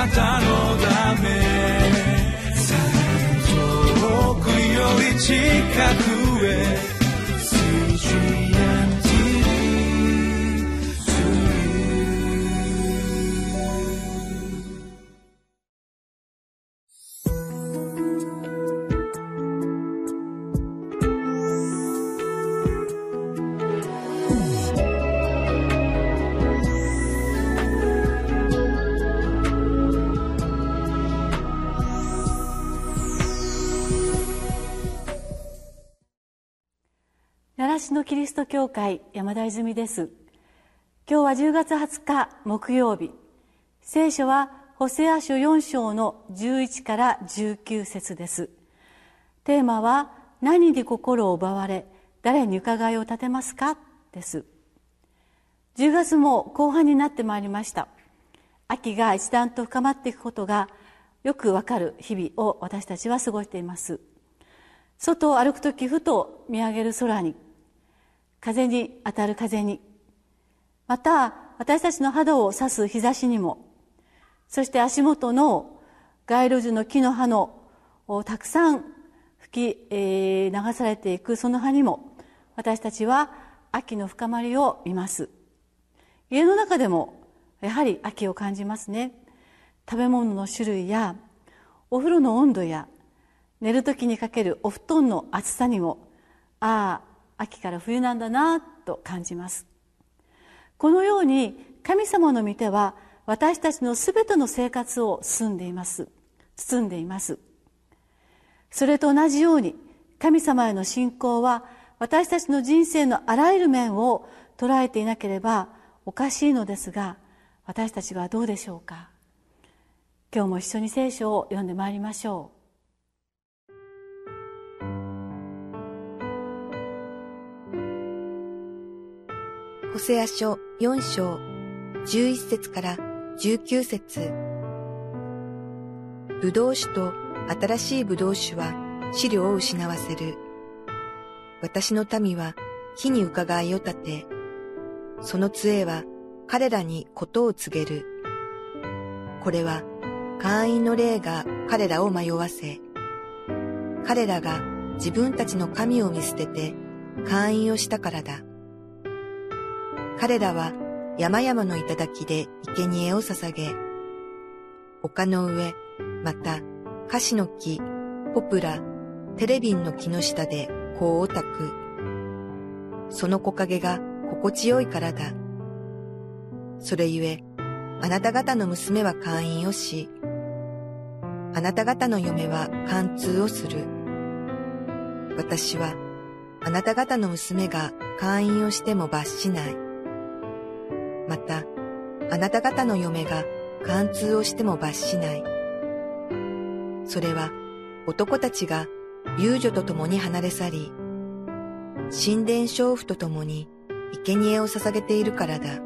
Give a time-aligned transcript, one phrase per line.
[0.00, 0.46] なたの
[0.78, 1.28] ため。
[4.00, 5.34] 遠くより近
[6.04, 6.09] く。
[37.90, 40.10] 習のキリスト教会山田泉です。
[41.10, 43.10] 今日は10月20日木曜日。
[43.82, 48.48] 聖書はホセア書4章の11から19節です。
[49.42, 51.84] テーマは何に心を奪われ
[52.22, 53.76] 誰に伺いを立てますか？
[54.12, 54.44] です。
[55.76, 57.88] 10月も後半になってまいりました。
[58.68, 60.68] 秋が一段と深まっていくことが
[61.24, 63.98] よくわかる日々を私たちは過ごしています。
[64.96, 67.34] 外を歩く時ふと見上げる空に
[68.40, 69.80] 風に当たる風に。
[70.86, 73.66] また私たちの肌を刺す日差しにも。
[74.48, 75.78] そして足元の
[76.26, 77.60] 街路樹の木の葉の
[78.24, 78.84] たくさん
[79.38, 82.16] 吹き、えー、流されていくその葉にも
[82.56, 83.30] 私たちは
[83.72, 85.28] 秋の深まりを見ます。
[86.30, 87.20] 家の中でも
[87.60, 89.12] やはり秋を感じますね。
[89.88, 91.16] 食べ物の種類や
[91.90, 92.86] お風呂の温度や
[93.60, 96.08] 寝る時にかけるお布団の厚さにも
[96.60, 97.09] ああ
[97.40, 99.66] 秋から冬なんだなと感じます。
[100.76, 106.08] このように神様の御手は私たちのすべての生活を包んでいます。
[106.56, 107.38] 包んでいます。
[108.70, 109.74] それと同じように
[110.18, 111.64] 神様への信仰は
[111.98, 115.68] 私たちの人生のあらゆる面を捉えていなければ
[116.04, 117.16] おかしいのですが
[117.64, 119.08] 私たちはどうでしょうか。
[120.32, 122.59] 今日も一緒に聖書を読んでまいりましょう。
[129.92, 131.40] ホセア書4章
[132.06, 132.96] 11節から
[133.40, 134.32] 19節
[136.40, 137.12] ブドウ酒と
[137.60, 138.72] 新しいブドウ酒は
[139.12, 140.36] 資料を失わせる。
[141.60, 142.54] 私の民は
[142.96, 144.26] 木に伺いを立て、
[145.22, 146.04] その杖は
[146.46, 148.06] 彼らにことを告げる。
[149.42, 149.82] これは
[150.38, 152.78] 会員の霊が彼らを迷わせ、
[154.06, 154.60] 彼らが
[154.94, 156.74] 自分たちの神を見捨てて
[157.28, 158.44] 会員をしたからだ。
[160.20, 160.74] 彼らは
[161.16, 163.74] 山々の頂で生贄を捧げ、
[165.02, 165.74] 丘の上、
[166.22, 166.60] また、
[167.08, 167.80] カシの木、
[168.34, 168.80] ポプラ、
[169.38, 171.72] テレビンの木の下で香を焚く。
[173.08, 173.98] その木陰が
[174.30, 175.32] 心地よいからだ。
[176.80, 177.42] それゆえ、
[178.02, 180.10] あなた方の娘は会員をし、
[181.54, 183.86] あなた方の嫁は貫通をする。
[185.38, 185.94] 私は、
[186.60, 189.89] あなた方の娘が会員をしても罰しない。
[191.30, 191.62] また、
[192.32, 193.44] あなた方の嫁が
[193.86, 195.44] 貫通をしても罰しない。
[197.04, 197.52] それは
[198.08, 198.88] 男たちが
[199.38, 200.92] 遊女と共に離れ去り、
[202.10, 203.68] 神殿娼婦と共に
[204.24, 205.78] 生贄を捧げているからだ。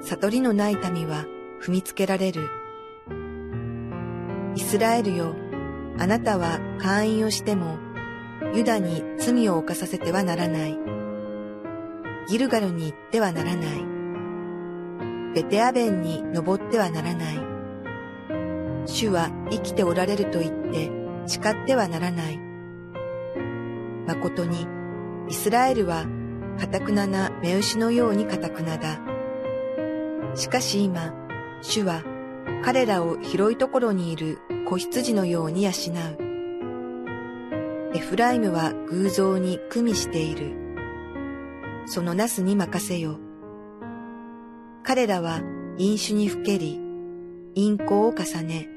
[0.00, 1.26] 悟りのない民は
[1.62, 2.48] 踏みつけられる。
[4.56, 5.36] イスラエルよ、
[5.96, 7.78] あなたは会員をしても、
[8.52, 10.99] ユダに罪を犯させてはならない。
[12.30, 13.84] ギルガルに行ってはならない。
[15.34, 17.40] ベテアベンに登ってはならない。
[18.86, 20.92] 主は生きておられると言って
[21.26, 22.38] 誓ってはならない。
[24.06, 24.68] 誠に、
[25.28, 26.06] イスラエルは、
[26.60, 29.00] かたくなな目牛のようにかたくなだ。
[30.36, 31.12] しかし今、
[31.62, 32.04] 主は、
[32.62, 35.72] 彼らを広いところにいる子羊のように養う。
[37.92, 40.59] エフライムは偶像に組みしている。
[41.90, 43.18] そのなすに任せよ。
[44.84, 45.40] 彼らは
[45.76, 46.80] 飲酒にふけり、
[47.56, 48.68] 陰行を重ね、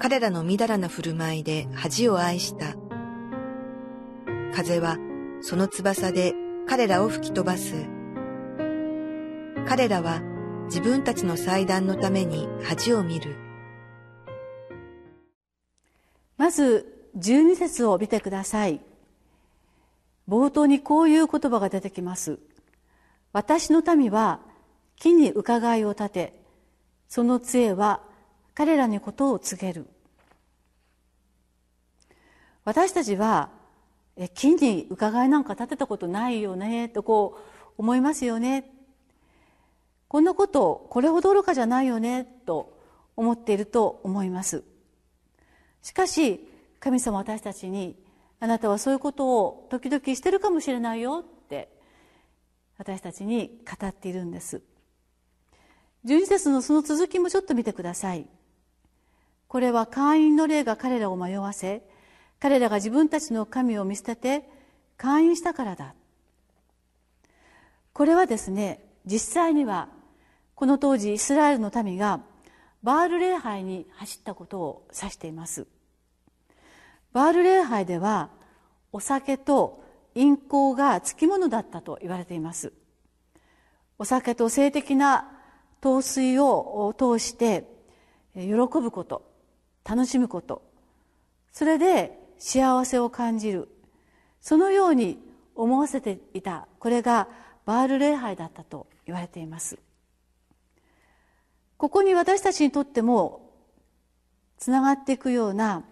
[0.00, 2.74] 彼らのみだらな振る舞いで恥を愛した。
[4.52, 4.98] 風は
[5.42, 6.34] その翼で
[6.66, 7.86] 彼らを吹き飛ばす。
[9.68, 10.22] 彼らは
[10.64, 13.36] 自分たちの祭壇のために恥を見る。
[16.36, 16.84] まず
[17.16, 18.80] 12節を見てください。
[20.28, 22.38] 冒頭にこういう言葉が出てきます。
[23.32, 24.40] 私の民は
[24.96, 26.42] 木に伺いを立て
[27.08, 28.00] その杖は
[28.54, 29.86] 彼らにことを告げる。
[32.64, 33.50] 私たちは
[34.34, 38.70] 木に伺いなんか立てたことないよねとこう思いますよね。
[40.08, 42.78] こんなことこれほど愚かじゃないよねと
[43.16, 44.62] 思っていると思います。
[45.82, 46.46] しかし
[46.80, 47.96] 神様私たちに
[48.42, 51.68] あなたはそういうことを時々してるかもしれないよって
[52.76, 54.62] 私たちに語っているんです。
[56.04, 58.26] 12節のその続きもちょっと見てください。
[59.46, 61.84] これは会員の霊が彼らを迷わせ
[62.40, 64.48] 彼らが自分たちの神を見捨てて
[64.96, 65.94] 会員したからだ。
[67.92, 69.88] これはですね実際には
[70.56, 72.22] この当時イスラエルの民が
[72.82, 75.68] バール礼拝に走ったことを指しています。
[77.12, 78.30] バール礼拝では
[78.92, 79.82] お酒と
[80.14, 82.72] 陰行がつきものだったと言われています。
[83.98, 85.30] お酒と性的な
[85.80, 87.66] 陶酔を通して
[88.34, 89.30] 喜ぶこと
[89.84, 90.62] 楽しむこと
[91.52, 93.68] それで幸せを感じる。
[94.40, 95.18] そのように
[95.54, 96.66] 思わせていた。
[96.80, 97.28] これが
[97.64, 99.78] バール礼拝だったと言われています。
[101.76, 103.50] ここに私たちにとっても
[104.56, 105.84] つながっていくような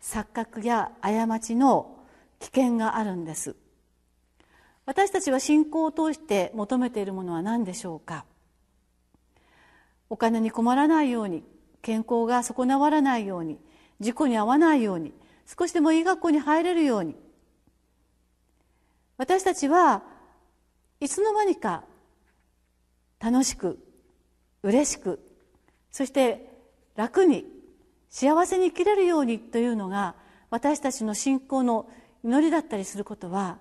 [0.00, 1.96] 錯覚や過ちの
[2.38, 3.56] 危険があるんです。
[4.84, 8.24] 私たちは信仰を通して求めているものは何でしょうか？
[10.08, 11.42] お金に困らないように
[11.82, 13.58] 健康が損なわらないように
[13.98, 15.12] 事故に遭わないように
[15.46, 17.16] 少しでもいい学校に入れるように。
[19.16, 20.02] 私たちは
[21.00, 21.82] いつの間にか
[23.18, 23.78] 楽しく
[24.62, 25.20] 嬉しく
[25.90, 26.48] そして
[26.94, 27.44] 楽に
[28.08, 30.14] 幸せに生きれるようにというのが
[30.50, 31.88] 私たちの信仰の
[32.24, 33.58] 祈りだったりすることは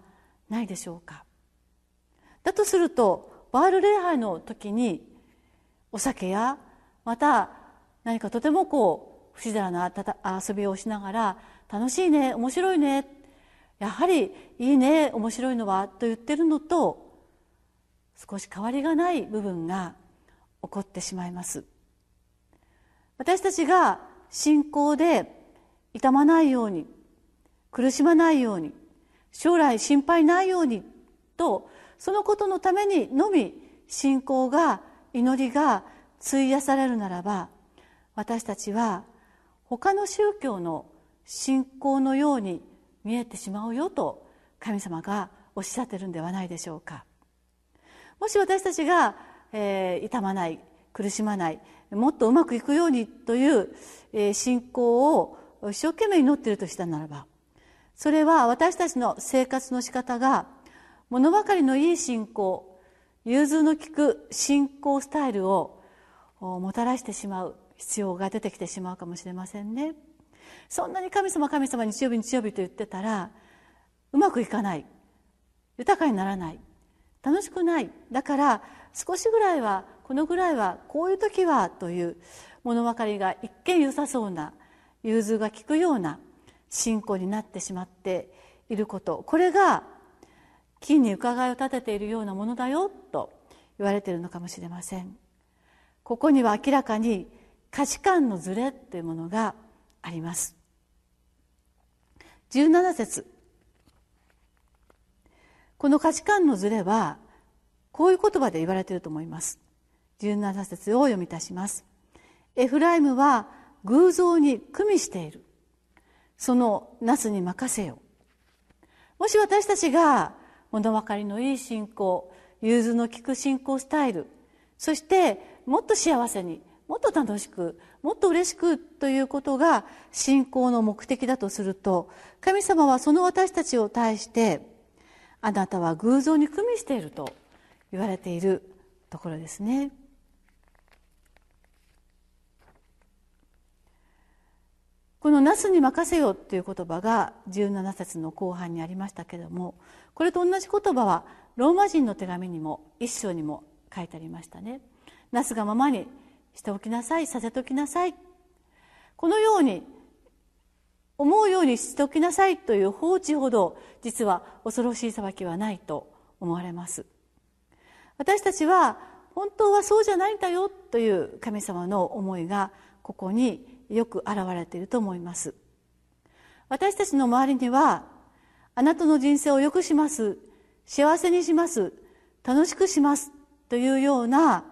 [0.49, 1.25] ないでしょうか。
[2.43, 5.07] だとするとバール礼拝の時に
[5.91, 6.57] お酒や
[7.03, 7.49] また
[8.03, 9.91] 何かとてもこう不自然な
[10.47, 11.37] 遊びをしながら
[11.69, 13.07] 楽しいね面白いね
[13.79, 17.05] やはりいいね面白いのはと言ってるのと
[18.29, 19.95] 少し変わりがない部分が
[20.61, 21.65] 起こってしまいます。
[23.17, 23.99] 私たちが
[24.35, 25.31] 信仰で
[25.93, 26.85] 痛まないように
[27.71, 28.73] 苦しまないように
[29.31, 30.83] 将来心配ないように
[31.37, 33.53] とそのことのためにのみ
[33.87, 34.81] 信仰が
[35.13, 35.85] 祈りが
[36.19, 37.47] 費やされるならば
[38.13, 39.05] 私たちは
[39.63, 40.85] 他の宗教の
[41.23, 42.61] 信仰のように
[43.05, 44.29] 見えてしまうよと
[44.59, 47.05] 神様がおっしゃってるんではないでしょうか。
[48.19, 49.15] もし私たちが、
[49.53, 50.59] えー、痛まない
[50.91, 51.59] 苦しまない
[51.95, 53.69] もっとうまくいくようにという、
[54.13, 55.37] え、信仰を
[55.69, 57.25] 一生懸命祈っているとしたならば
[57.95, 60.47] それは私たちの生活の仕方が
[61.09, 62.79] 物ばかりのいい信仰
[63.23, 65.81] 融通の利く信仰スタイルを
[66.39, 69.95] もたらしてしまう必要が出てきてしまうかもしれませんね。
[70.69, 73.31] そんなに神様神様日曜日日曜日と言ってたら
[74.11, 74.85] うまくいかない
[75.77, 76.59] 豊かにならない
[77.23, 77.89] 楽しくない。
[78.11, 78.61] だから
[78.93, 82.17] 少しぐらいはこのぐらいはこういう時はという
[82.63, 84.53] 物分かりが一見良さそうな
[85.01, 86.19] 融通が利くような
[86.69, 88.29] 信仰になってしまって
[88.69, 89.23] いること。
[89.25, 89.81] これが
[90.79, 93.33] 金に伺いを立てているようなものだよと
[93.79, 95.17] 言われているのかもしれません。
[96.03, 97.27] ここには明らかに
[97.71, 99.55] 価値観のズレというものが
[100.03, 100.55] あります。
[102.51, 103.25] 17節。
[105.79, 107.17] この価値観のズレは
[107.91, 109.64] こういう言葉で言われていると思います。
[110.19, 111.85] 17節を読み出します。
[112.55, 113.47] エフライムは
[113.83, 115.45] 偶像に組みしている。
[116.37, 117.99] そのなすに任せよ
[119.19, 120.33] もし私たちが
[120.71, 122.31] 物分かりのいい信仰
[122.61, 124.27] 融通の利く信仰スタイル
[124.77, 132.09] そしてもっと幸せにもっと楽しくもっと嬉しくということが信仰の目的だとすると
[132.41, 134.61] 神様はその私たちを対して
[135.41, 137.33] あなたは偶像に組みしていると
[137.91, 138.61] 言われている
[139.09, 139.91] ところですね。
[145.25, 149.73] この「なすに任せよ」という言葉が17節の後半にありましたけれども
[150.13, 154.81] これと同じ言葉はローマ人の手紙にも一章にも書いてありましたね。
[155.31, 156.07] なすがままに
[156.53, 158.13] しておきなさいさせておきなさい
[159.15, 159.81] このように
[161.17, 166.07] 思うようにしておきなさいという放置ほど実は恐ろしい裁きはないと
[166.39, 167.03] 思われます
[168.19, 168.99] 私たちは
[169.33, 175.53] 本当はそうじゃないんだよという神様の思いがここによく現れていると思います。
[176.69, 178.03] 私たちの周りには
[178.73, 180.37] あなたの人生を良くします
[180.85, 181.93] 幸せにします
[182.43, 183.31] 楽しくします
[183.69, 184.65] というような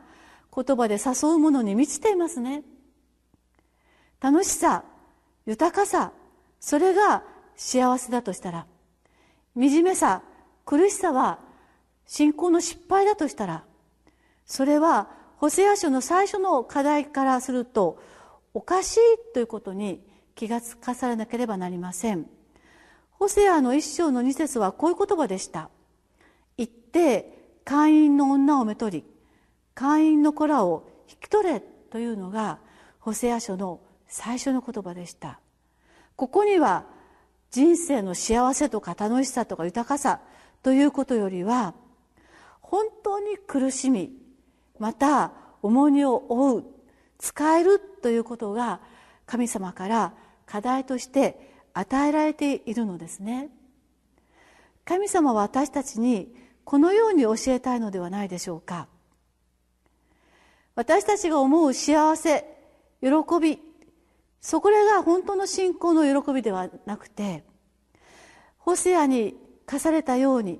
[0.55, 2.63] 言葉で誘うものに満ちていますね。
[4.21, 4.83] 楽しさ
[5.45, 6.11] 豊かさ
[6.59, 7.23] それが
[7.55, 8.65] 幸せだとしたら
[9.55, 10.21] 惨めさ
[10.65, 11.39] 苦しさは
[12.05, 13.63] 信仰の失敗だとしたら
[14.45, 17.99] それはホセア書の最初の課題からすると
[18.53, 18.99] おかしい
[19.33, 20.01] ということに
[20.35, 22.27] 気がつかされなければなりません。
[23.11, 25.69] ホセアの一章の二節はこういう言葉でした。
[26.57, 29.03] 行って会員の女をめとり
[29.73, 32.59] 会員の子らを引き取れというのが
[32.99, 35.39] ホセア書の最初の言葉でした。
[36.15, 36.85] ここには
[37.49, 40.19] 人生の幸せとか楽しさとか豊かさ
[40.61, 41.73] ということよりは
[42.61, 44.11] 本当に苦しみ
[44.79, 45.31] また
[45.61, 46.63] 重荷を負う
[47.23, 48.81] 使えるということが
[49.25, 50.13] 神様から
[50.45, 53.49] 課題として与えられているのですね。
[54.83, 58.89] 神様は私たちにこのように教えたいのではないでしょうか。
[60.75, 62.45] 私たちが思う幸せ
[62.99, 63.09] 喜
[63.41, 63.57] び
[64.41, 67.45] そこらが本当の信仰の喜びではなくて
[68.57, 70.59] ホセアに課されたように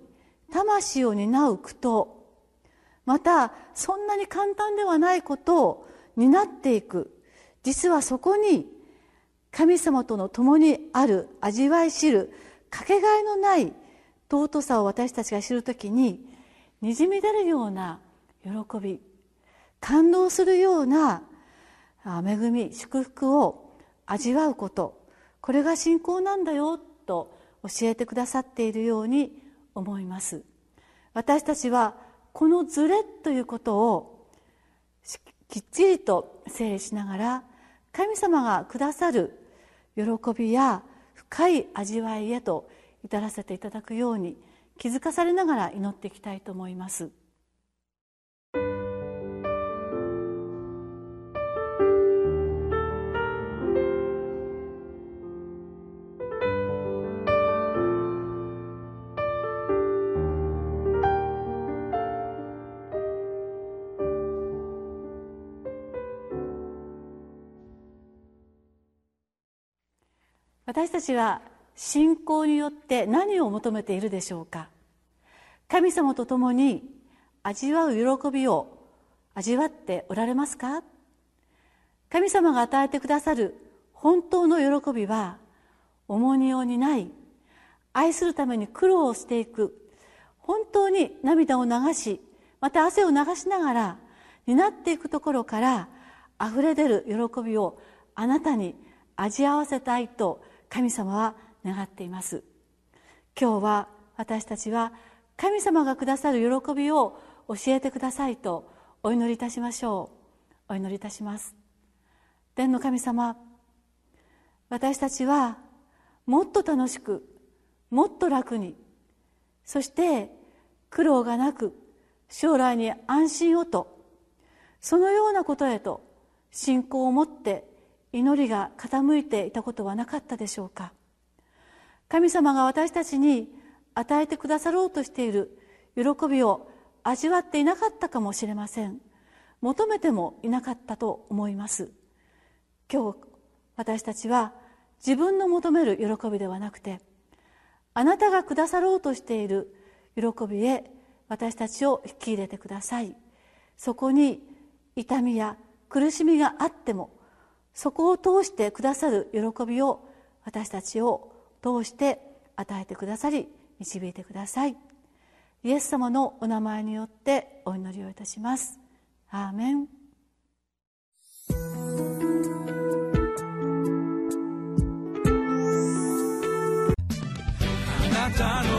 [0.53, 2.07] 魂を担う苦闘
[3.05, 7.17] またそんなに簡単ではないことを担っていく。
[7.63, 8.67] 実はそこに
[9.51, 12.33] 神様との共にある味わい知る
[12.69, 13.73] かけがえのない
[14.29, 16.25] 尊さを私たちが知るときに
[16.81, 17.99] にじみ出るような
[18.43, 18.51] 喜
[18.81, 18.99] び
[19.79, 21.21] 感動するような
[22.05, 23.69] 恵み祝福を
[24.05, 25.01] 味わうこと。
[25.39, 29.41] これが信仰なんだよと教えてくださっているように
[29.75, 30.43] 思います。
[31.13, 31.95] 私たちは
[32.33, 34.27] このズレということを
[35.53, 37.43] きっちりと整理しながら
[37.91, 39.37] 神様がくださる
[39.95, 40.03] 喜
[40.35, 40.81] びや
[41.13, 42.67] 深い味わいへと
[43.05, 44.35] 至らせていただくように
[44.79, 47.11] 気づかされながら祈っていきたいと思います。
[70.73, 71.43] 私たちは
[71.75, 74.69] 信仰によって何を求めているでしょうか？
[75.67, 76.83] 神様と共に
[77.43, 78.79] 味わう喜びを
[79.35, 80.81] 味わっておられますか？
[82.09, 83.53] 神様が与えてくださる
[83.93, 85.37] 本当の喜びは
[86.07, 87.11] 重荷を担い
[87.93, 89.77] 愛するために苦労をしていく
[90.39, 92.19] 本当に涙を流し
[92.61, 93.97] また汗を流しながら
[94.47, 95.87] 担っていくところから
[96.43, 97.79] 溢れ出る喜びを
[98.15, 98.73] あなたに
[99.15, 100.41] 味合わせたいと
[100.73, 102.43] 神様は願っています。
[103.39, 104.91] 今日は私たちは
[105.37, 108.71] 神様がくださる喜びを教えてくださいと
[109.03, 110.09] お祈りいたしましょ
[110.69, 110.73] う。
[110.73, 111.55] お祈りいたします。
[112.55, 113.37] 天の神様
[114.69, 115.59] 私たちは
[116.25, 117.23] もっと楽しく
[117.91, 118.75] もっと楽に
[119.65, 120.31] そして
[120.89, 121.75] 苦労がなく
[122.29, 124.03] 将来に安心をと
[124.81, 126.01] そのようなことへと
[126.49, 127.71] 信仰を持って
[128.13, 130.93] 祈りが傾いていたことはなかったでしょうか。
[132.07, 133.49] 神様が私たちに
[133.95, 135.57] 与えてくださろうとしている
[135.95, 136.69] 喜びを
[137.01, 138.99] 味わっていなかったかもしれません。
[139.61, 141.91] 求めてもいなかったと思います。
[142.91, 143.17] 今日
[143.75, 144.53] 私たちは
[144.99, 147.01] 自分の求める喜びではなくて
[147.95, 149.73] あなたがくださろうとしている
[150.15, 150.83] 喜びへ
[151.29, 153.15] 私たちを引き入れてください。
[153.75, 154.43] そこに
[154.95, 155.57] 痛みや
[155.89, 157.09] 苦しみがあっても
[157.73, 160.07] そこを通してくださる喜びを
[160.45, 162.19] 私たちを通して
[162.55, 163.47] 与えてくださり
[163.79, 164.75] 導いてください。
[165.63, 168.79] イエス様のお名前によってお祈りをいたします。
[169.29, 169.87] アーメン。
[178.13, 178.72] あなたの